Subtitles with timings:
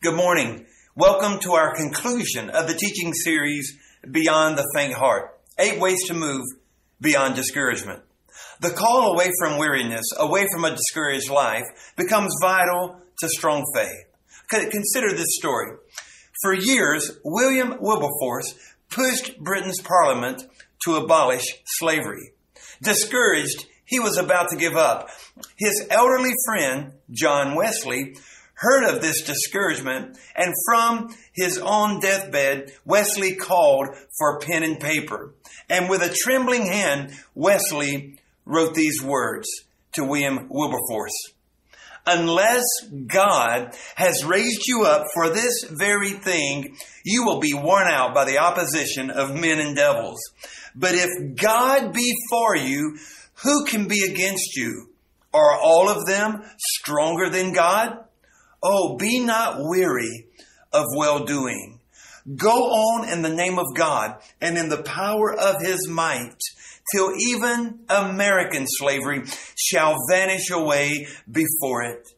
[0.00, 0.64] Good morning.
[0.94, 3.76] Welcome to our conclusion of the teaching series,
[4.08, 5.36] Beyond the Faint Heart.
[5.58, 6.44] Eight ways to move
[7.00, 8.04] beyond discouragement.
[8.60, 11.64] The call away from weariness, away from a discouraged life,
[11.96, 14.70] becomes vital to strong faith.
[14.70, 15.78] Consider this story.
[16.42, 18.54] For years, William Wilberforce
[18.90, 20.46] pushed Britain's parliament
[20.84, 22.34] to abolish slavery.
[22.80, 25.08] Discouraged, he was about to give up.
[25.56, 28.14] His elderly friend, John Wesley,
[28.58, 35.32] heard of this discouragement, and from his own deathbed, Wesley called for pen and paper.
[35.70, 39.46] And with a trembling hand, Wesley wrote these words
[39.92, 41.14] to William Wilberforce.
[42.04, 42.64] Unless
[43.06, 48.24] God has raised you up for this very thing, you will be worn out by
[48.24, 50.18] the opposition of men and devils.
[50.74, 52.98] But if God be for you,
[53.44, 54.88] who can be against you?
[55.32, 57.98] Are all of them stronger than God?
[58.62, 60.26] Oh, be not weary
[60.72, 61.80] of well doing.
[62.36, 66.36] Go on in the name of God and in the power of his might
[66.94, 69.22] till even American slavery
[69.56, 72.08] shall vanish away before it.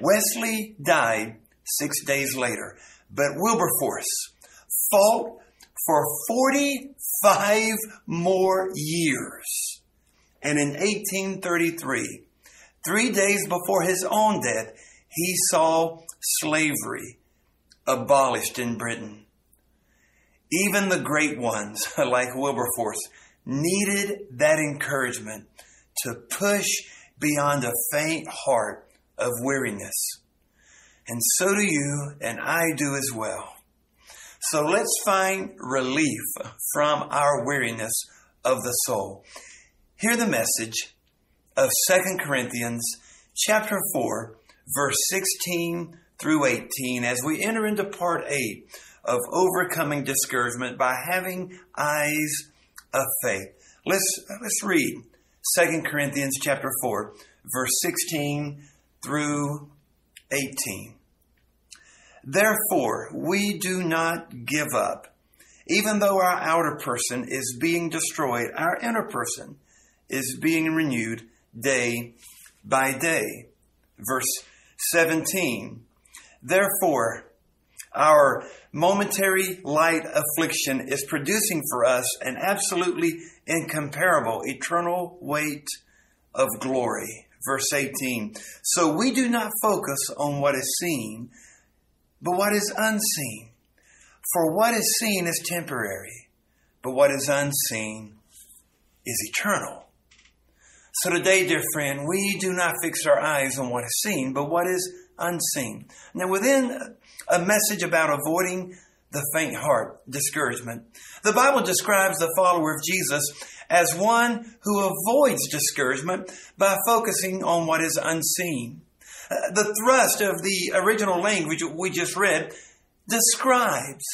[0.00, 2.76] Wesley died six days later,
[3.10, 4.32] but Wilberforce
[4.90, 5.38] fought
[5.86, 7.74] for 45
[8.06, 9.80] more years.
[10.42, 12.24] And in 1833,
[12.86, 14.72] three days before his own death,
[15.18, 17.18] he saw slavery
[17.86, 19.26] abolished in Britain.
[20.52, 23.00] Even the great ones, like Wilberforce,
[23.44, 25.48] needed that encouragement
[26.04, 26.66] to push
[27.18, 30.20] beyond a faint heart of weariness.
[31.08, 33.56] And so do you, and I do as well.
[34.40, 36.20] So let's find relief
[36.72, 37.92] from our weariness
[38.44, 39.24] of the soul.
[39.96, 40.94] Hear the message
[41.56, 42.84] of 2 Corinthians
[43.34, 44.37] chapter 4
[44.74, 48.68] verse 16 through 18 as we enter into part 8
[49.04, 52.50] of overcoming discouragement by having eyes
[52.92, 53.48] of faith.
[53.86, 55.02] Let's, let's read
[55.58, 57.14] 2 Corinthians chapter 4,
[57.52, 58.62] verse 16
[59.04, 59.70] through
[60.30, 60.94] 18.
[62.24, 65.14] Therefore, we do not give up.
[65.68, 69.56] Even though our outer person is being destroyed, our inner person
[70.08, 71.22] is being renewed
[71.58, 72.14] day
[72.64, 73.24] by day.
[73.98, 74.26] Verse
[74.90, 75.84] 17.
[76.42, 77.24] Therefore,
[77.94, 85.66] our momentary light affliction is producing for us an absolutely incomparable eternal weight
[86.34, 87.26] of glory.
[87.46, 88.34] Verse 18.
[88.62, 91.30] So we do not focus on what is seen,
[92.20, 93.50] but what is unseen.
[94.32, 96.28] For what is seen is temporary,
[96.82, 98.18] but what is unseen
[99.06, 99.87] is eternal.
[101.02, 104.50] So today, dear friend, we do not fix our eyes on what is seen, but
[104.50, 105.86] what is unseen.
[106.12, 106.76] Now, within
[107.28, 108.74] a message about avoiding
[109.12, 110.86] the faint heart, discouragement,
[111.22, 113.22] the Bible describes the follower of Jesus
[113.70, 118.80] as one who avoids discouragement by focusing on what is unseen.
[119.30, 122.52] Uh, the thrust of the original language we just read
[123.06, 124.04] describes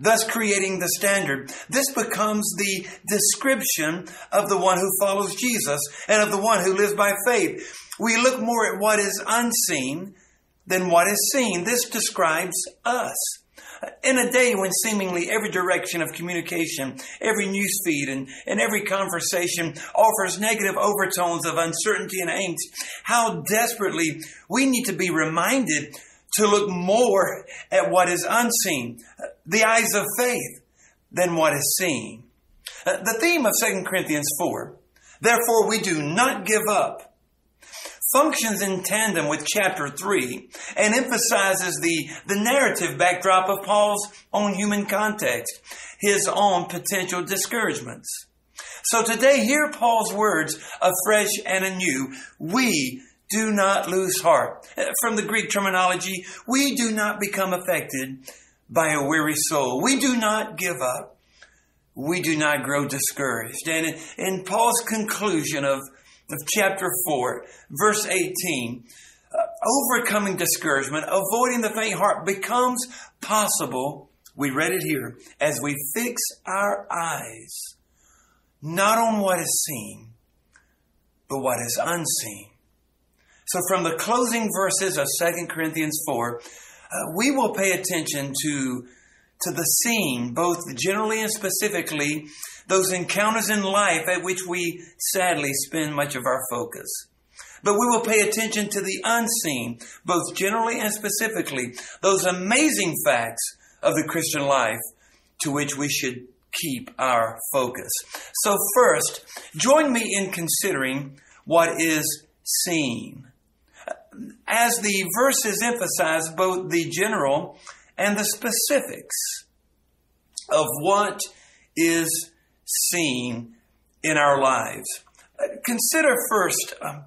[0.00, 1.52] thus creating the standard.
[1.68, 6.74] This becomes the description of the one who follows Jesus and of the one who
[6.74, 7.62] lives by faith.
[7.98, 10.14] We look more at what is unseen
[10.66, 11.64] than what is seen.
[11.64, 13.14] This describes us.
[14.04, 18.82] In a day when seemingly every direction of communication, every news feed, and, and every
[18.82, 22.58] conversation offers negative overtones of uncertainty and angst,
[23.04, 25.94] how desperately we need to be reminded
[26.34, 28.98] to look more at what is unseen,
[29.50, 30.60] the eyes of faith,
[31.12, 32.24] than what is seen.
[32.86, 34.76] Uh, the theme of 2 Corinthians 4,
[35.20, 37.14] therefore we do not give up,
[38.12, 44.54] functions in tandem with chapter 3 and emphasizes the, the narrative backdrop of Paul's own
[44.54, 45.60] human context,
[46.00, 48.08] his own potential discouragements.
[48.84, 52.12] So today, hear Paul's words afresh and anew.
[52.38, 54.66] We do not lose heart.
[55.00, 58.26] From the Greek terminology, we do not become affected
[58.70, 59.82] by a weary soul.
[59.82, 61.18] We do not give up.
[61.94, 63.68] We do not grow discouraged.
[63.68, 68.84] And in Paul's conclusion of, of chapter 4, verse 18,
[69.32, 72.86] uh, overcoming discouragement, avoiding the faint heart becomes
[73.20, 74.10] possible.
[74.36, 77.76] We read it here as we fix our eyes
[78.62, 80.12] not on what is seen,
[81.28, 82.50] but what is unseen.
[83.46, 86.40] So, from the closing verses of 2 Corinthians 4,
[86.92, 88.86] uh, we will pay attention to,
[89.42, 92.26] to the seen, both generally and specifically,
[92.66, 96.88] those encounters in life at which we sadly spend much of our focus.
[97.62, 103.42] but we will pay attention to the unseen, both generally and specifically, those amazing facts
[103.82, 104.78] of the Christian life
[105.42, 107.90] to which we should keep our focus.
[108.42, 109.24] So, first,
[109.56, 113.29] join me in considering what is seen.
[114.50, 117.56] As the verses emphasize both the general
[117.96, 119.46] and the specifics
[120.50, 121.20] of what
[121.76, 122.32] is
[122.64, 123.54] seen
[124.02, 124.86] in our lives.
[125.64, 127.04] Consider first, um,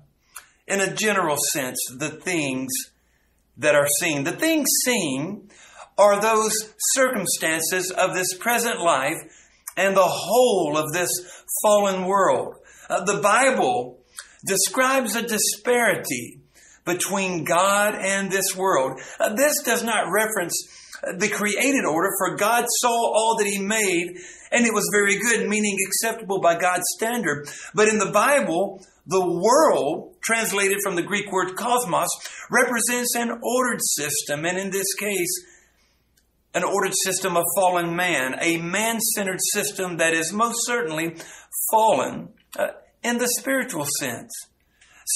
[0.68, 2.72] in a general sense, the things
[3.58, 4.24] that are seen.
[4.24, 5.50] The things seen
[5.98, 9.18] are those circumstances of this present life
[9.76, 11.10] and the whole of this
[11.62, 12.56] fallen world.
[12.90, 14.00] Uh, the Bible
[14.46, 16.43] describes a disparity
[16.86, 19.00] between God and this world.
[19.20, 20.68] Uh, this does not reference
[21.18, 24.18] the created order, for God saw all that He made,
[24.52, 27.50] and it was very good, meaning acceptable by God's standard.
[27.74, 32.10] But in the Bible, the world, translated from the Greek word cosmos,
[32.50, 35.46] represents an ordered system, and in this case,
[36.54, 41.16] an ordered system of fallen man, a man centered system that is most certainly
[41.72, 42.68] fallen uh,
[43.04, 44.32] in the spiritual sense.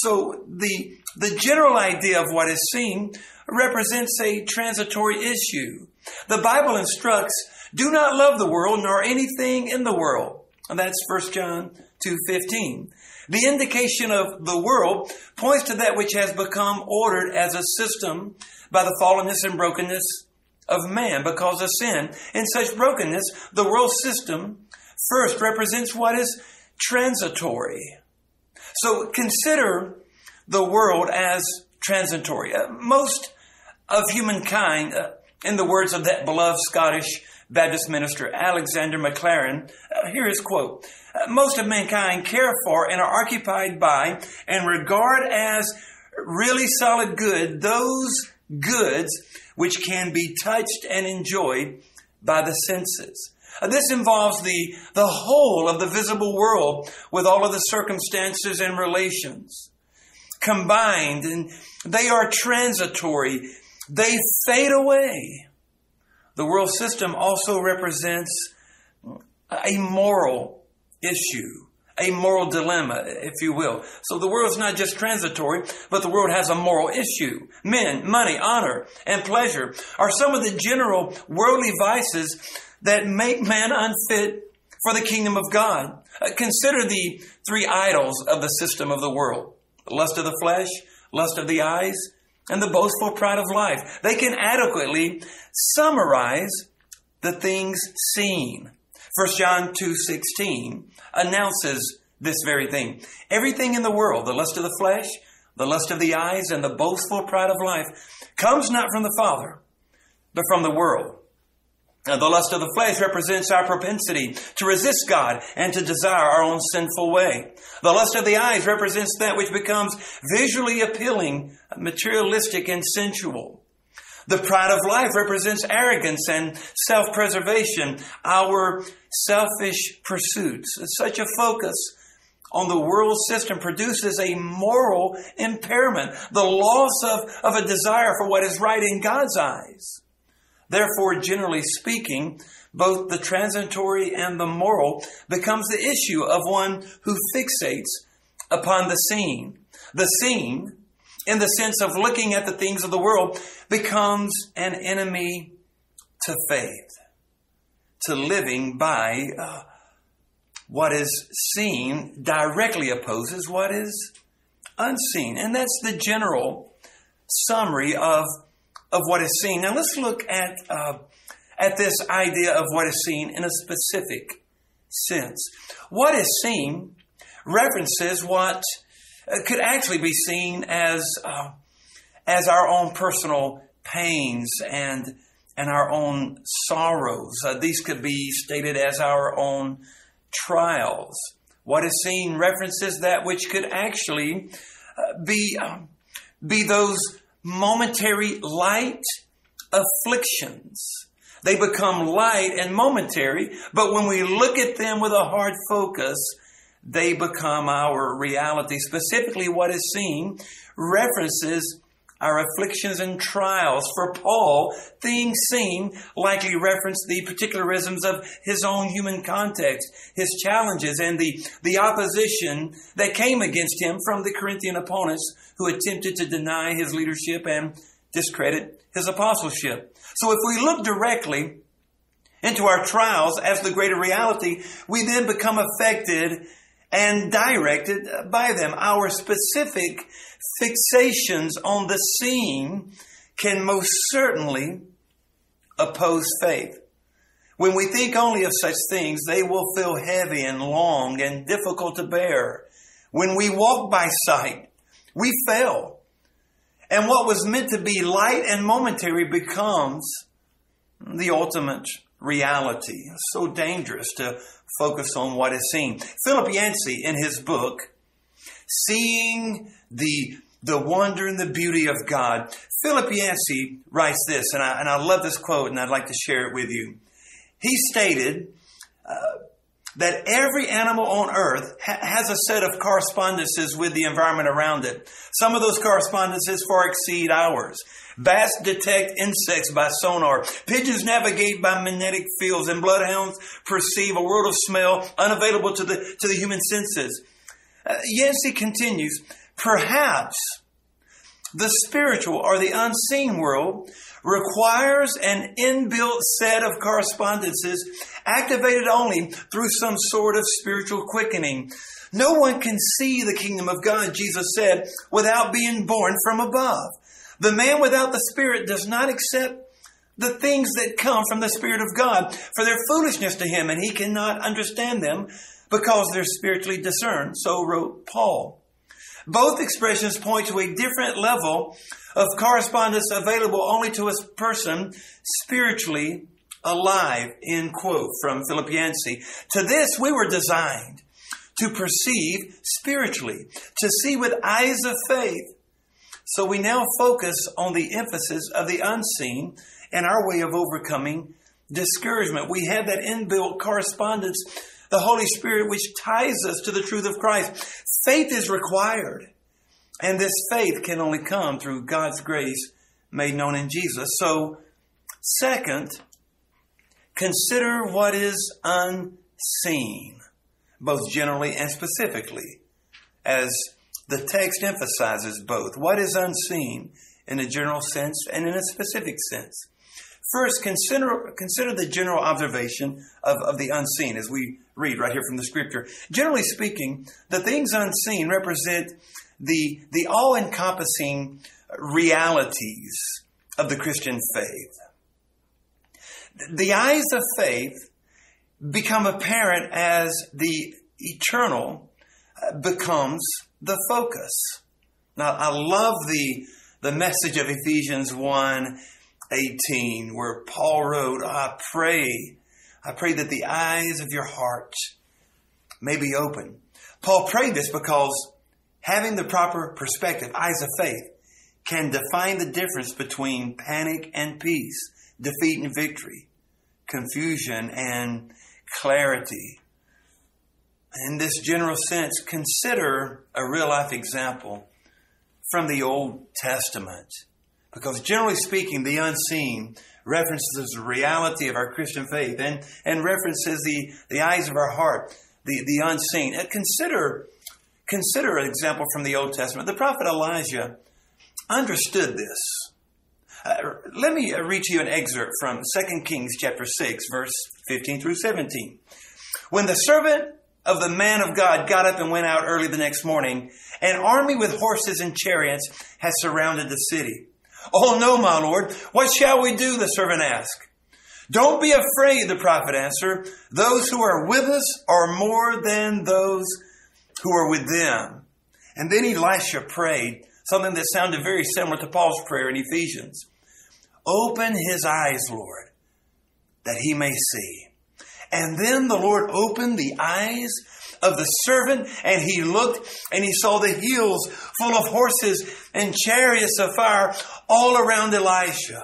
[0.02, 3.14] So the, the general idea of what is seen
[3.48, 5.88] represents a transitory issue.
[6.28, 7.34] The Bible instructs,
[7.74, 10.42] do not love the world nor anything in the world.
[10.70, 11.72] And that's 1 John
[12.06, 12.90] 2.15.
[13.30, 18.36] The indication of the world points to that which has become ordered as a system
[18.72, 20.04] by the fallenness and brokenness
[20.70, 22.12] of man because of sin.
[22.34, 23.24] In such brokenness,
[23.54, 24.68] the world system
[25.10, 26.42] first represents what is
[26.80, 27.98] transitory.
[28.82, 29.96] So consider
[30.48, 31.44] the world as
[31.80, 32.54] transitory.
[32.54, 33.34] Uh, most
[33.90, 35.12] of humankind, uh,
[35.44, 40.86] in the words of that beloved Scottish Baptist minister Alexander Maclaren, uh, here is quote,
[41.16, 45.72] uh, most of mankind care for and are occupied by and regard as
[46.18, 48.12] really solid good those
[48.60, 49.10] goods
[49.56, 51.82] which can be touched and enjoyed
[52.22, 53.34] by the senses.
[53.62, 58.60] Uh, this involves the, the whole of the visible world with all of the circumstances
[58.60, 59.72] and relations
[60.40, 61.50] combined, and
[61.86, 63.42] they are transitory
[63.90, 65.48] they fade away.
[66.36, 68.32] The world system also represents
[69.04, 70.64] a moral
[71.02, 71.66] issue,
[71.98, 73.84] a moral dilemma, if you will.
[74.04, 77.48] So the world is not just transitory, but the world has a moral issue.
[77.64, 82.40] Men, money, honor, and pleasure are some of the general worldly vices
[82.82, 84.52] that make man unfit
[84.84, 86.00] for the kingdom of God.
[86.22, 89.54] Uh, consider the three idols of the system of the world
[89.90, 90.68] lust of the flesh,
[91.14, 91.96] lust of the eyes,
[92.50, 94.00] and the boastful pride of life.
[94.04, 95.22] They can adequately
[95.54, 96.52] summarize
[97.22, 97.80] the things
[98.14, 98.72] seen.
[99.16, 103.02] 1 John 2:16 announces this very thing.
[103.30, 105.08] Everything in the world, the lust of the flesh,
[105.56, 107.88] the lust of the eyes, and the boastful pride of life,
[108.36, 109.60] comes not from the Father,
[110.34, 111.17] but from the world.
[112.08, 116.16] Now, the lust of the flesh represents our propensity to resist God and to desire
[116.16, 117.52] our own sinful way.
[117.84, 119.94] The lust of the eyes represents that which becomes
[120.34, 123.62] visually appealing, materialistic, and sensual.
[124.28, 126.58] The pride of life represents arrogance and
[126.88, 128.84] self preservation, our
[129.26, 130.70] selfish pursuits.
[130.98, 131.76] Such a focus
[132.52, 138.30] on the world system produces a moral impairment, the loss of, of a desire for
[138.30, 140.02] what is right in God's eyes.
[140.70, 142.42] Therefore, generally speaking,
[142.74, 148.06] both the transitory and the moral becomes the issue of one who fixates
[148.52, 149.60] upon the seen.
[149.94, 150.74] The seen,
[151.26, 155.54] in the sense of looking at the things of the world, becomes an enemy
[156.26, 156.90] to faith,
[158.06, 159.64] to living by uh,
[160.68, 164.14] what is seen directly opposes what is
[164.78, 165.38] unseen.
[165.38, 166.74] And that's the general
[167.28, 168.26] summary of
[168.92, 169.62] of what is seen.
[169.62, 171.00] Now let's look at uh,
[171.60, 174.44] at this idea of what is seen in a specific
[174.90, 175.42] sense.
[175.90, 176.96] What is seen
[177.46, 178.64] references what
[179.28, 181.50] uh, could actually be seen as uh,
[182.26, 185.06] as our own personal pains and
[185.56, 187.34] and our own sorrows.
[187.44, 189.80] Uh, these could be stated as our own
[190.32, 191.18] trials.
[191.64, 194.52] What is seen references that which could actually
[194.98, 195.90] uh, be um,
[196.46, 197.00] be those
[197.48, 199.04] momentary light
[199.72, 201.08] afflictions.
[201.44, 206.18] They become light and momentary, but when we look at them with a hard focus,
[206.84, 208.80] they become our reality.
[208.80, 210.38] Specifically, what is seen
[210.78, 211.80] references
[212.22, 213.90] our afflictions and trials.
[213.96, 221.00] For Paul, things seen likely reference the particularisms of his own human context, his challenges,
[221.00, 226.26] and the, the opposition that came against him from the Corinthian opponents who attempted to
[226.26, 227.74] deny his leadership and
[228.14, 229.96] discredit his apostleship.
[230.16, 231.58] So if we look directly
[232.44, 236.46] into our trials as the greater reality, we then become affected
[236.92, 238.74] and directed by them.
[238.76, 240.08] Our specific
[240.62, 242.94] fixations on the seen
[243.38, 244.82] can most certainly
[245.78, 246.80] oppose faith.
[247.58, 251.96] When we think only of such things, they will feel heavy and long and difficult
[251.96, 252.66] to bear.
[253.12, 254.70] When we walk by sight,
[255.16, 256.00] we fail.
[256.90, 260.10] And what was meant to be light and momentary becomes
[261.00, 261.88] the ultimate
[262.20, 263.10] reality.
[263.12, 264.40] It's so dangerous to
[264.80, 266.00] focus on what is seen.
[266.26, 267.92] Philip Yancey, in his book,
[268.68, 272.54] Seeing the the wonder and the beauty of God.
[272.84, 276.14] Philip Yancey writes this, and I, and I love this quote, and I'd like to
[276.14, 276.96] share it with you.
[277.60, 278.48] He stated
[279.06, 279.14] uh,
[279.98, 284.86] that every animal on earth ha- has a set of correspondences with the environment around
[284.86, 285.10] it.
[285.40, 287.78] Some of those correspondences far exceed ours.
[288.18, 290.44] Bats detect insects by sonar.
[290.66, 295.96] Pigeons navigate by magnetic fields, and bloodhounds perceive a world of smell unavailable to the
[295.96, 297.24] to the human senses.
[297.86, 299.22] Uh, Yancey continues.
[299.56, 300.36] Perhaps
[301.54, 303.90] the spiritual or the unseen world
[304.28, 307.90] requires an inbuilt set of correspondences
[308.26, 311.72] activated only through some sort of spiritual quickening.
[312.12, 316.90] No one can see the kingdom of God, Jesus said, without being born from above.
[317.40, 319.64] The man without the Spirit does not accept
[320.18, 323.82] the things that come from the Spirit of God, for their foolishness to him, and
[323.82, 325.28] he cannot understand them
[325.70, 327.36] because they're spiritually discerned.
[327.38, 328.62] So wrote Paul.
[329.28, 331.78] Both expressions point to a different level
[332.18, 334.92] of correspondence available only to a person
[335.24, 336.28] spiritually
[336.64, 339.22] alive, end quote from Philip Yancey.
[339.52, 341.04] To this we were designed
[341.60, 343.46] to perceive spiritually,
[343.80, 345.56] to see with eyes of faith.
[346.26, 349.56] So we now focus on the emphasis of the unseen
[349.94, 351.36] and our way of overcoming
[351.72, 352.50] discouragement.
[352.50, 354.44] We have that inbuilt correspondence,
[354.90, 357.64] the Holy Spirit, which ties us to the truth of Christ.
[358.06, 359.28] Faith is required.
[360.02, 362.72] And this faith can only come through God's grace
[363.12, 364.10] made known in Jesus.
[364.20, 364.58] So,
[365.22, 365.90] second,
[367.16, 370.20] consider what is unseen,
[370.80, 372.62] both generally and specifically,
[373.26, 373.50] as
[374.08, 375.72] the text emphasizes both.
[375.78, 376.92] What is unseen
[377.28, 379.68] in a general sense and in a specific sense?
[380.32, 385.22] First, consider, consider the general observation of, of the unseen as we read right here
[385.28, 385.88] from the scripture.
[386.12, 388.92] Generally speaking, the things unseen represent
[389.40, 391.40] the, the all encompassing
[391.78, 393.00] realities
[393.58, 394.74] of the Christian faith.
[396.54, 397.74] The eyes of faith
[398.72, 401.90] become apparent as the eternal
[402.42, 403.22] uh, becomes
[403.62, 404.62] the focus.
[405.16, 406.46] Now, I love the,
[406.82, 408.78] the message of Ephesians 1
[409.30, 412.38] 18, where Paul wrote, I pray,
[412.86, 414.74] I pray that the eyes of your heart
[415.82, 416.60] may be open.
[417.02, 418.32] Paul prayed this because
[418.88, 421.12] having the proper perspective, eyes of faith,
[421.66, 424.80] can define the difference between panic and peace,
[425.20, 426.30] defeat and victory,
[426.88, 428.32] confusion and
[428.80, 429.60] clarity.
[431.10, 434.70] In this general sense, consider a real life example
[435.52, 437.10] from the Old Testament.
[437.74, 439.76] Because generally speaking, the unseen
[440.06, 444.72] references the reality of our Christian faith and, and references the, the eyes of our
[444.72, 445.14] heart,
[445.44, 446.34] the, the unseen.
[446.40, 447.28] And consider,
[447.88, 449.68] consider an example from the Old Testament.
[449.68, 450.78] The prophet Elijah
[451.50, 452.72] understood this.
[453.46, 453.56] Uh,
[453.96, 457.32] let me read to you an excerpt from 2 Kings chapter 6, verse
[457.70, 458.80] 15 through 17.
[459.50, 462.78] When the servant of the man of God got up and went out early the
[462.78, 463.52] next morning,
[463.82, 467.28] an army with horses and chariots had surrounded the city.
[467.74, 468.74] Oh no, my lord.
[468.92, 469.78] What shall we do?
[469.78, 470.68] The servant asked.
[471.30, 473.30] Don't be afraid, the prophet answered.
[473.52, 476.46] Those who are with us are more than those
[477.24, 478.24] who are with them.
[478.76, 483.26] And then Elisha prayed something that sounded very similar to Paul's prayer in Ephesians.
[484.06, 485.70] Open his eyes, Lord,
[486.64, 487.68] that he may see.
[488.32, 490.50] And then the Lord opened the eyes
[491.02, 494.28] of the servant, and he looked and he saw the hills
[494.60, 497.14] full of horses and chariots of fire
[497.50, 498.84] all around Elisha.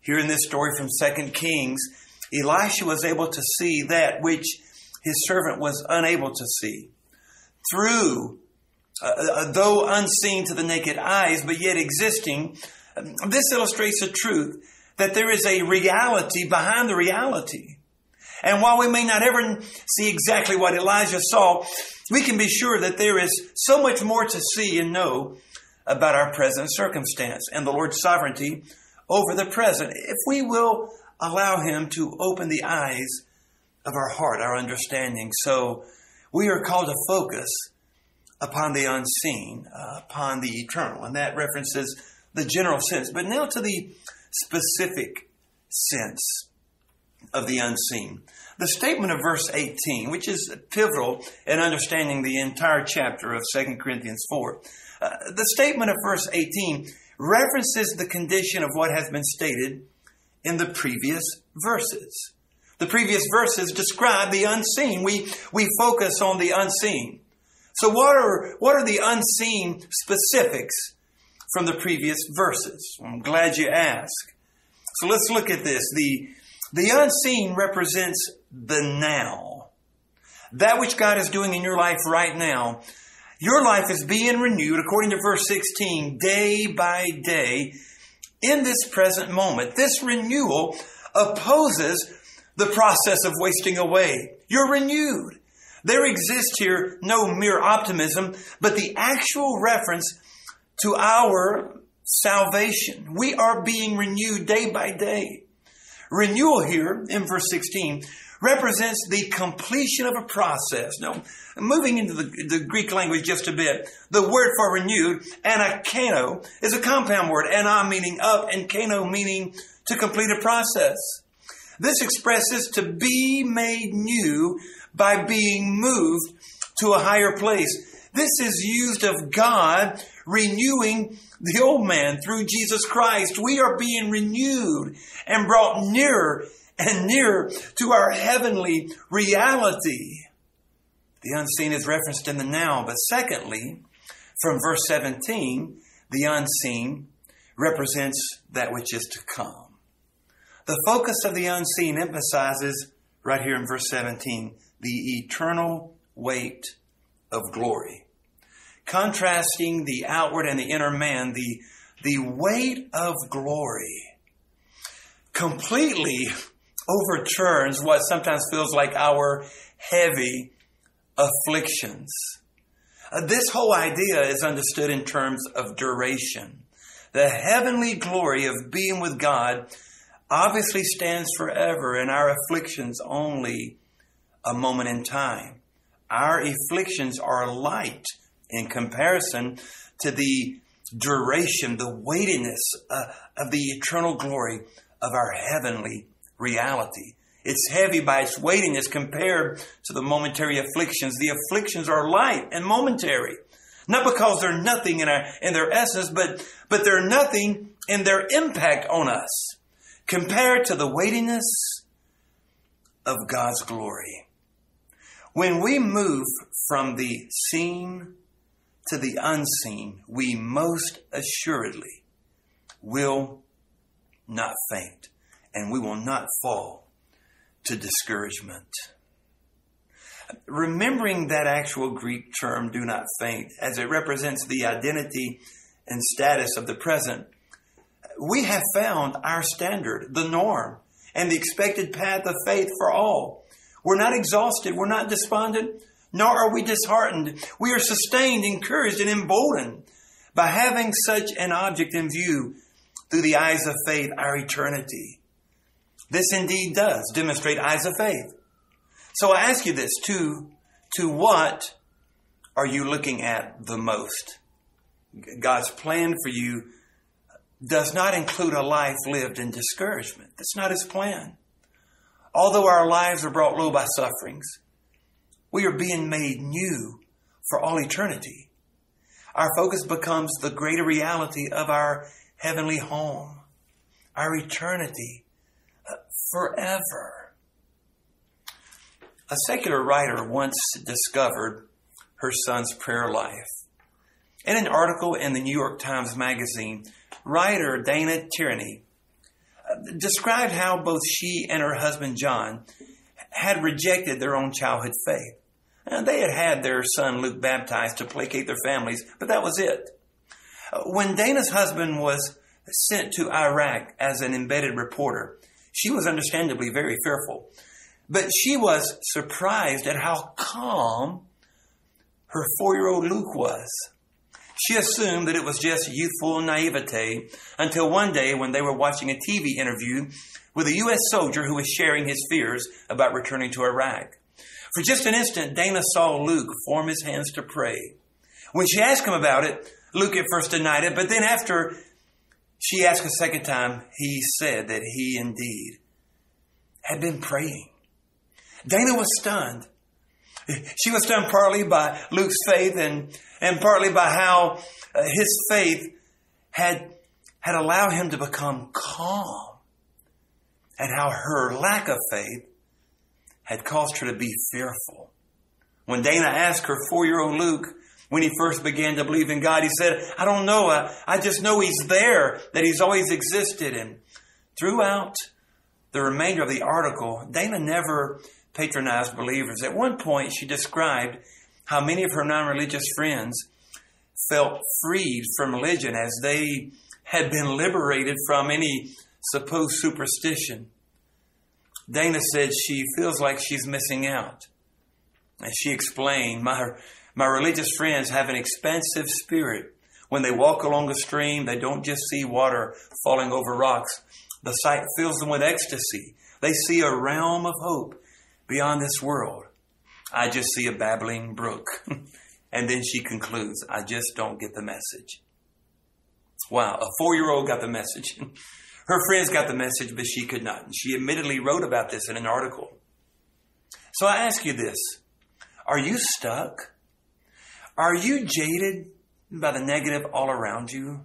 [0.00, 1.80] Here in this story from 2 Kings,
[2.32, 4.46] Elisha was able to see that which
[5.02, 6.90] his servant was unable to see.
[7.72, 8.40] Through
[9.02, 12.56] uh, uh, though unseen to the naked eyes, but yet existing.
[13.28, 14.62] This illustrates the truth
[14.98, 17.76] that there is a reality behind the reality.
[18.42, 21.64] And while we may not ever see exactly what Elijah saw,
[22.10, 25.38] we can be sure that there is so much more to see and know
[25.86, 28.64] about our present circumstance and the Lord's sovereignty
[29.08, 30.90] over the present if we will
[31.20, 33.08] allow Him to open the eyes
[33.84, 35.30] of our heart, our understanding.
[35.42, 35.84] So
[36.32, 37.48] we are called to focus
[38.40, 41.04] upon the unseen, uh, upon the eternal.
[41.04, 42.00] And that references
[42.34, 43.10] the general sense.
[43.12, 43.90] But now to the
[44.30, 45.28] specific
[45.68, 46.48] sense
[47.32, 48.22] of the unseen.
[48.58, 53.76] The statement of verse 18, which is pivotal in understanding the entire chapter of 2
[53.76, 54.60] Corinthians 4,
[55.00, 56.86] uh, the statement of verse 18
[57.18, 59.82] references the condition of what has been stated
[60.44, 61.22] in the previous
[61.62, 62.32] verses.
[62.80, 65.02] The previous verses describe the unseen.
[65.02, 67.20] We, we focus on the unseen.
[67.74, 70.74] So what are, what are the unseen specifics
[71.52, 72.96] from the previous verses?
[73.04, 74.32] I'm glad you asked.
[74.94, 75.82] So let's look at this.
[75.94, 76.28] The,
[76.72, 78.18] the unseen represents
[78.50, 79.68] the now.
[80.52, 82.80] That which God is doing in your life right now.
[83.40, 87.74] Your life is being renewed, according to verse 16, day by day
[88.40, 89.76] in this present moment.
[89.76, 90.76] This renewal
[91.14, 92.16] opposes
[92.56, 94.36] the process of wasting away.
[94.48, 95.38] You're renewed.
[95.84, 100.18] There exists here no mere optimism, but the actual reference
[100.82, 103.14] to our salvation.
[103.14, 105.44] We are being renewed day by day.
[106.10, 108.02] Renewal here in verse 16
[108.42, 110.98] represents the completion of a process.
[111.00, 111.22] Now,
[111.56, 116.72] moving into the, the Greek language just a bit, the word for renewed, anakano, is
[116.72, 119.54] a compound word, ana meaning up and kano meaning
[119.86, 120.96] to complete a process.
[121.80, 124.60] This expresses to be made new
[124.94, 126.34] by being moved
[126.80, 128.10] to a higher place.
[128.12, 133.38] This is used of God renewing the old man through Jesus Christ.
[133.42, 134.96] We are being renewed
[135.26, 136.44] and brought nearer
[136.78, 140.26] and nearer to our heavenly reality.
[141.22, 143.82] The unseen is referenced in the now, but secondly,
[144.42, 145.78] from verse 17,
[146.10, 147.08] the unseen
[147.56, 148.18] represents
[148.50, 149.69] that which is to come.
[150.70, 152.92] The focus of the unseen emphasizes,
[153.24, 156.64] right here in verse 17, the eternal weight
[157.32, 158.04] of glory.
[158.86, 161.58] Contrasting the outward and the inner man, the,
[162.04, 164.16] the weight of glory
[165.32, 166.28] completely
[166.88, 169.44] overturns what sometimes feels like our
[169.76, 170.52] heavy
[171.18, 172.12] afflictions.
[173.10, 176.62] Uh, this whole idea is understood in terms of duration.
[177.10, 179.66] The heavenly glory of being with God
[180.30, 183.78] obviously stands forever, and our afflictions only
[184.44, 185.60] a moment in time.
[186.10, 188.04] Our afflictions are light
[188.48, 189.58] in comparison
[190.00, 190.60] to the
[190.96, 194.60] duration, the weightiness uh, of the eternal glory
[195.02, 196.06] of our heavenly
[196.38, 197.14] reality.
[197.44, 201.14] It's heavy by its weightiness compared to the momentary afflictions.
[201.18, 203.36] The afflictions are light and momentary.
[203.88, 208.26] Not because they're nothing in, our, in their essence, but, but they're nothing in their
[208.30, 209.59] impact on us
[210.10, 211.84] compared to the weightiness
[213.06, 214.26] of God's glory.
[215.34, 216.26] When we move
[216.66, 218.14] from the seen
[218.88, 222.02] to the unseen, we most assuredly
[222.82, 223.42] will
[224.26, 225.10] not faint
[225.54, 226.88] and we will not fall
[227.64, 228.66] to discouragement.
[230.46, 235.40] Remembering that actual Greek term, do not faint, as it represents the identity
[235.86, 237.28] and status of the present
[238.18, 240.78] we have found our standard, the norm,
[241.14, 243.44] and the expected path of faith for all.
[243.84, 244.74] We're not exhausted.
[244.74, 247.44] We're not despondent, nor are we disheartened.
[247.58, 249.84] We are sustained, encouraged, and emboldened
[250.34, 252.54] by having such an object in view
[253.10, 255.20] through the eyes of faith, our eternity.
[256.10, 258.32] This indeed does demonstrate eyes of faith.
[259.14, 260.50] So I ask you this to,
[260.96, 261.74] to what
[262.56, 264.38] are you looking at the most?
[265.40, 266.64] God's plan for you
[267.66, 270.30] does not include a life lived in discouragement.
[270.36, 271.36] That's not his plan.
[272.34, 274.46] Although our lives are brought low by sufferings,
[275.52, 277.00] we are being made new
[277.48, 278.48] for all eternity.
[279.34, 283.40] Our focus becomes the greater reality of our heavenly home,
[284.16, 285.24] our eternity
[285.88, 285.96] uh,
[286.30, 287.32] forever.
[289.30, 291.68] A secular writer once discovered
[292.16, 293.59] her son's prayer life.
[294.44, 296.84] In an article in the New York Times Magazine,
[297.24, 298.82] writer Dana Tierney
[299.68, 302.64] uh, described how both she and her husband John
[303.30, 305.34] had rejected their own childhood faith.
[305.86, 309.58] And they had had their son Luke baptized to placate their families, but that was
[309.58, 309.90] it.
[310.72, 312.38] Uh, when Dana's husband was
[312.88, 315.38] sent to Iraq as an embedded reporter,
[315.72, 317.50] she was understandably very fearful.
[318.08, 321.26] But she was surprised at how calm
[322.26, 323.68] her four year old Luke was.
[324.60, 329.10] She assumed that it was just youthful naivete until one day when they were watching
[329.10, 330.10] a TV interview
[330.54, 330.98] with a U.S.
[331.10, 334.18] soldier who was sharing his fears about returning to Iraq.
[334.74, 337.94] For just an instant, Dana saw Luke form his hands to pray.
[338.52, 341.74] When she asked him about it, Luke at first denied it, but then after
[342.58, 345.78] she asked a second time, he said that he indeed
[346.82, 347.70] had been praying.
[348.66, 349.66] Dana was stunned.
[350.76, 354.58] She was stunned partly by Luke's faith and, and partly by how
[354.94, 355.86] uh, his faith
[356.50, 356.94] had,
[357.40, 359.56] had allowed him to become calm
[360.78, 362.46] and how her lack of faith
[363.42, 365.10] had caused her to be fearful.
[365.86, 367.66] When Dana asked her four year old Luke,
[368.08, 371.20] when he first began to believe in God, he said, I don't know, I, I
[371.20, 373.74] just know he's there, that he's always existed.
[373.74, 373.98] And
[374.58, 375.14] throughout
[375.92, 378.20] the remainder of the article, Dana never
[378.54, 379.62] patronized believers.
[379.62, 381.18] At one point, she described
[381.64, 383.36] how many of her non religious friends
[384.28, 386.72] felt freed from religion as they
[387.04, 388.94] had been liberated from any
[389.32, 390.68] supposed superstition.
[391.90, 394.46] Dana said she feels like she's missing out.
[395.40, 396.70] And she explained, my,
[397.14, 399.74] my religious friends have an expansive spirit.
[400.08, 404.02] When they walk along a stream, they don't just see water falling over rocks.
[404.42, 406.14] The sight fills them with ecstasy.
[406.40, 407.99] They see a realm of hope
[408.50, 409.44] beyond this world.
[410.12, 411.66] I just see a babbling brook.
[412.52, 415.22] and then she concludes, I just don't get the message.
[416.50, 418.18] Wow, a four year old got the message.
[418.86, 420.64] Her friends got the message, but she could not.
[420.64, 422.72] And she admittedly wrote about this in an article.
[423.92, 424.76] So I ask you this
[425.66, 426.72] Are you stuck?
[427.78, 428.88] Are you jaded
[429.30, 431.04] by the negative all around you?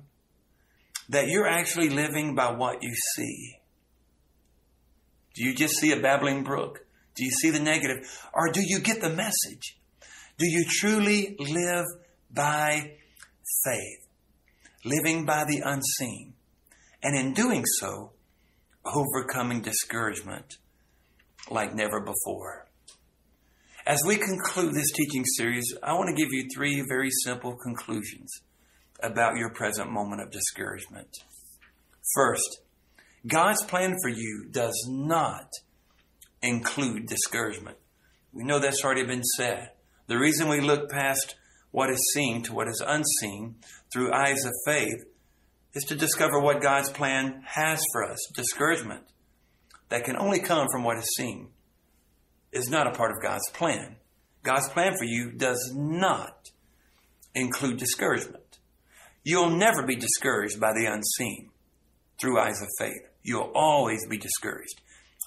[1.09, 3.59] That you're actually living by what you see?
[5.35, 6.84] Do you just see a babbling brook?
[7.15, 7.97] Do you see the negative?
[8.33, 9.77] Or do you get the message?
[10.37, 11.85] Do you truly live
[12.31, 12.97] by
[13.63, 14.07] faith?
[14.83, 16.35] Living by the unseen?
[17.05, 18.13] and in doing so,
[18.83, 20.57] overcoming discouragement
[21.51, 22.65] like never before.
[23.85, 28.31] As we conclude this teaching series, I want to give you three very simple conclusions
[29.03, 31.09] about your present moment of discouragement.
[32.15, 32.61] First,
[33.27, 35.47] God's plan for you does not
[36.47, 37.77] include discouragement.
[38.33, 39.71] We know that's already been said.
[40.07, 41.35] The reason we look past
[41.71, 43.55] what is seen to what is unseen
[43.91, 45.03] through eyes of faith
[45.73, 48.17] is to discover what God's plan has for us.
[48.33, 49.03] Discouragement
[49.89, 51.49] that can only come from what is seen
[52.51, 53.97] is not a part of God's plan.
[54.43, 56.49] God's plan for you does not
[57.33, 58.59] include discouragement.
[59.23, 61.49] You'll never be discouraged by the unseen
[62.21, 63.01] through eyes of faith.
[63.23, 64.81] You'll always be discouraged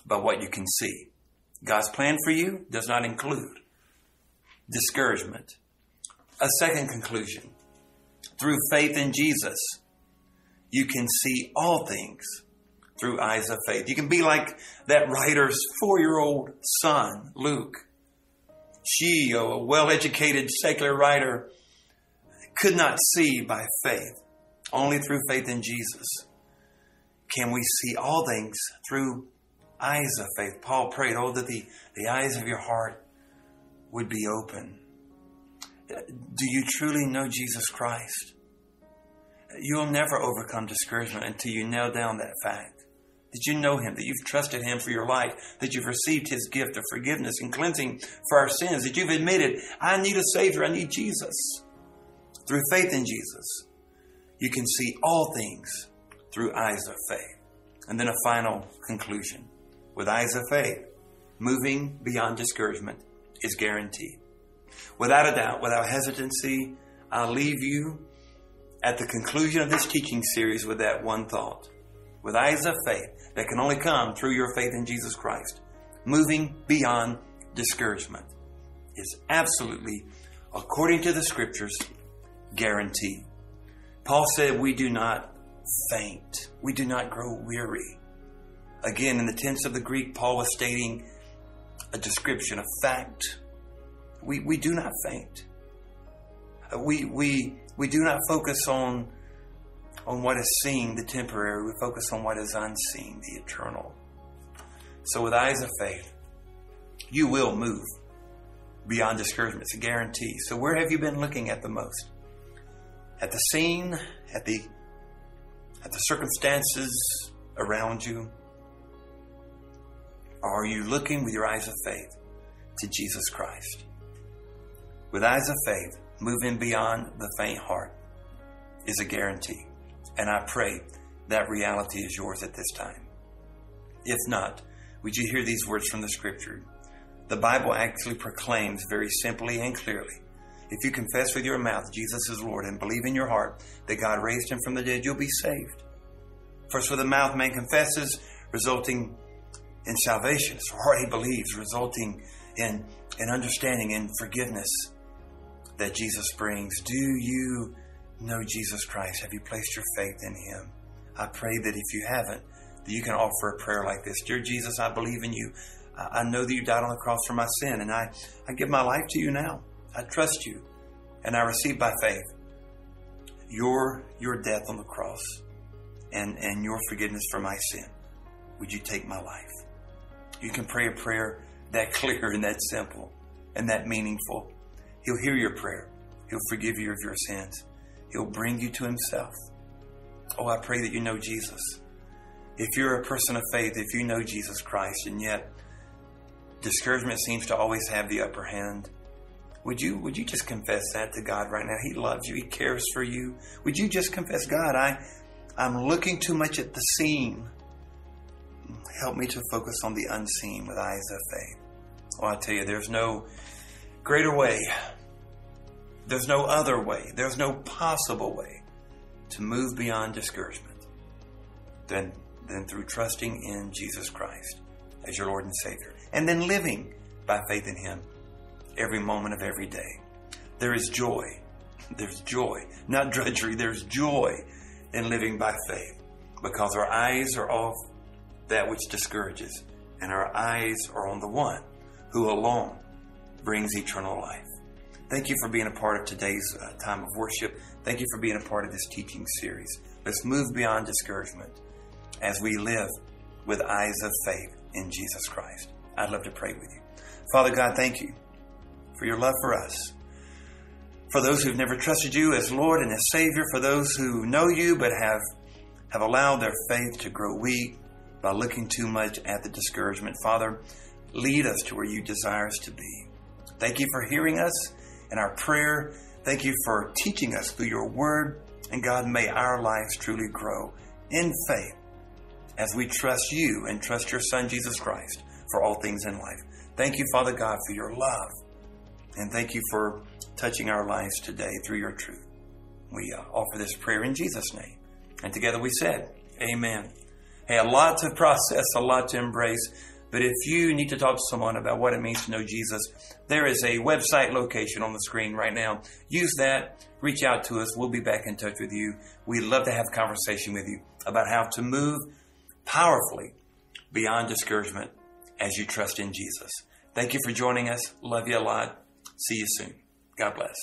[0.06, 1.07] by what you can see.
[1.64, 3.58] God's plan for you does not include
[4.70, 5.54] discouragement.
[6.40, 7.50] A second conclusion
[8.38, 9.58] through faith in Jesus,
[10.70, 12.24] you can see all things
[13.00, 13.88] through eyes of faith.
[13.88, 17.76] You can be like that writer's four year old son, Luke.
[18.84, 21.50] She, a well educated secular writer,
[22.58, 24.22] could not see by faith.
[24.72, 26.06] Only through faith in Jesus
[27.34, 28.56] can we see all things
[28.88, 29.26] through
[29.80, 30.60] eyes of faith.
[30.62, 31.64] Paul prayed, Oh, that the,
[31.94, 33.04] the eyes of your heart
[33.90, 34.78] would be open.
[35.88, 38.34] Do you truly know Jesus Christ?
[39.60, 42.84] You'll never overcome discouragement until you nail down that fact.
[43.32, 46.48] That you know Him, that you've trusted Him for your life, that you've received His
[46.50, 50.64] gift of forgiveness and cleansing for our sins, that you've admitted, I need a Savior,
[50.64, 51.34] I need Jesus.
[52.46, 53.66] Through faith in Jesus,
[54.38, 55.88] you can see all things
[56.32, 57.36] through eyes of faith.
[57.88, 59.48] And then a final conclusion.
[59.98, 60.78] With eyes of faith,
[61.40, 63.00] moving beyond discouragement
[63.40, 64.20] is guaranteed.
[64.96, 66.76] Without a doubt, without hesitancy,
[67.10, 67.98] I'll leave you
[68.84, 71.68] at the conclusion of this teaching series with that one thought.
[72.22, 75.62] With eyes of faith that can only come through your faith in Jesus Christ,
[76.04, 77.18] moving beyond
[77.56, 78.26] discouragement
[78.94, 80.04] is absolutely,
[80.54, 81.76] according to the scriptures,
[82.54, 83.24] guaranteed.
[84.04, 85.34] Paul said, We do not
[85.90, 87.98] faint, we do not grow weary.
[88.84, 91.08] Again, in the tense of the Greek, Paul was stating
[91.92, 93.40] a description, a fact.
[94.22, 95.44] We, we do not faint.
[96.72, 99.08] Uh, we, we we do not focus on
[100.06, 101.64] on what is seen, the temporary.
[101.64, 103.94] We focus on what is unseen, the eternal.
[105.04, 106.12] So with eyes of faith,
[107.10, 107.84] you will move
[108.86, 109.62] beyond discouragement.
[109.62, 110.36] It's a guarantee.
[110.46, 112.10] So where have you been looking at the most?
[113.20, 113.98] At the seen,
[114.34, 114.62] at the
[115.84, 116.90] at the circumstances
[117.56, 118.30] around you?
[120.42, 122.16] Or are you looking with your eyes of faith
[122.78, 123.84] to Jesus Christ?
[125.10, 127.94] With eyes of faith, moving beyond the faint heart
[128.86, 129.66] is a guarantee.
[130.16, 130.80] And I pray
[131.28, 133.06] that reality is yours at this time.
[134.04, 134.62] If not,
[135.02, 136.62] would you hear these words from the scripture?
[137.28, 140.22] The Bible actually proclaims very simply and clearly
[140.70, 144.00] if you confess with your mouth Jesus is Lord and believe in your heart that
[144.00, 145.82] God raised him from the dead, you'll be saved.
[146.70, 148.20] First, with the mouth, man confesses,
[148.52, 149.16] resulting
[149.86, 150.58] in salvation.
[150.72, 152.22] Heart, he believes, resulting
[152.56, 152.84] in,
[153.18, 154.68] in understanding and forgiveness
[155.78, 156.80] that Jesus brings.
[156.80, 157.74] Do you
[158.20, 159.22] know Jesus Christ?
[159.22, 160.72] Have you placed your faith in him?
[161.16, 162.42] I pray that if you haven't,
[162.84, 165.52] that you can offer a prayer like this Dear Jesus, I believe in you.
[165.96, 168.08] I know that you died on the cross for my sin, and I,
[168.48, 169.62] I give my life to you now.
[169.96, 170.62] I trust you,
[171.24, 172.22] and I receive by faith
[173.48, 175.20] your, your death on the cross
[176.12, 177.86] and, and your forgiveness for my sin.
[178.60, 179.67] Would you take my life?
[180.40, 183.12] You can pray a prayer that clear and that simple
[183.56, 184.52] and that meaningful.
[185.04, 185.90] He'll hear your prayer.
[186.30, 187.64] He'll forgive you of your sins.
[188.12, 189.32] He'll bring you to Himself.
[190.38, 191.60] Oh, I pray that you know Jesus.
[192.56, 195.50] If you're a person of faith, if you know Jesus Christ, and yet
[196.60, 198.90] discouragement seems to always have the upper hand,
[199.64, 201.76] would you would you just confess that to God right now?
[201.82, 202.34] He loves you.
[202.34, 203.36] He cares for you.
[203.64, 204.98] Would you just confess, God, I
[205.56, 207.48] I'm looking too much at the seen.
[209.00, 211.56] Help me to focus on the unseen with eyes of faith.
[212.20, 213.26] Well, I tell you, there's no
[214.02, 214.58] greater way.
[216.06, 217.12] There's no other way.
[217.14, 218.62] There's no possible way
[219.30, 220.86] to move beyond discouragement
[221.86, 222.12] than,
[222.48, 224.60] than through trusting in Jesus Christ
[225.06, 226.92] as your Lord and Savior and then living
[227.26, 228.00] by faith in Him
[228.76, 230.00] every moment of every day.
[230.58, 231.24] There is joy.
[231.96, 233.54] There's joy, not drudgery.
[233.54, 234.34] There's joy
[234.92, 236.02] in living by faith
[236.42, 237.76] because our eyes are off
[238.48, 239.64] that which discourages
[240.00, 241.62] and our eyes are on the one
[242.10, 242.78] who alone
[243.44, 244.44] brings eternal life.
[245.10, 247.58] Thank you for being a part of today's uh, time of worship.
[247.82, 249.68] Thank you for being a part of this teaching series.
[250.04, 251.50] Let's move beyond discouragement
[252.20, 252.88] as we live
[253.46, 255.72] with eyes of faith in Jesus Christ.
[255.96, 256.82] I'd love to pray with you.
[257.32, 258.12] Father God, thank you
[258.98, 259.94] for your love for us.
[261.10, 264.48] For those who've never trusted you as Lord and as Savior, for those who know
[264.48, 265.20] you but have,
[265.90, 267.78] have allowed their faith to grow weak
[268.28, 270.60] by looking too much at the discouragement, Father,
[271.14, 273.06] lead us to where you desire us to be.
[273.58, 274.52] Thank you for hearing us
[275.10, 275.94] in our prayer.
[276.24, 278.42] Thank you for teaching us through your word.
[278.70, 280.74] And God, may our lives truly grow
[281.10, 281.74] in faith
[282.58, 286.42] as we trust you and trust your Son, Jesus Christ, for all things in life.
[286.76, 288.30] Thank you, Father God, for your love.
[289.16, 290.02] And thank you for
[290.36, 292.26] touching our lives today through your truth.
[292.92, 294.78] We uh, offer this prayer in Jesus' name.
[295.22, 296.10] And together we said,
[296.42, 296.92] Amen.
[297.50, 299.70] A lot to process, a lot to embrace.
[300.10, 302.80] But if you need to talk to someone about what it means to know Jesus,
[303.26, 305.82] there is a website location on the screen right now.
[306.08, 306.86] Use that.
[307.00, 307.76] Reach out to us.
[307.76, 308.94] We'll be back in touch with you.
[309.26, 311.98] We'd love to have a conversation with you about how to move
[312.64, 313.34] powerfully
[313.92, 314.90] beyond discouragement
[315.40, 316.50] as you trust in Jesus.
[316.94, 317.94] Thank you for joining us.
[318.02, 318.82] Love you a lot.
[319.16, 319.74] See you soon.
[320.16, 320.54] God bless.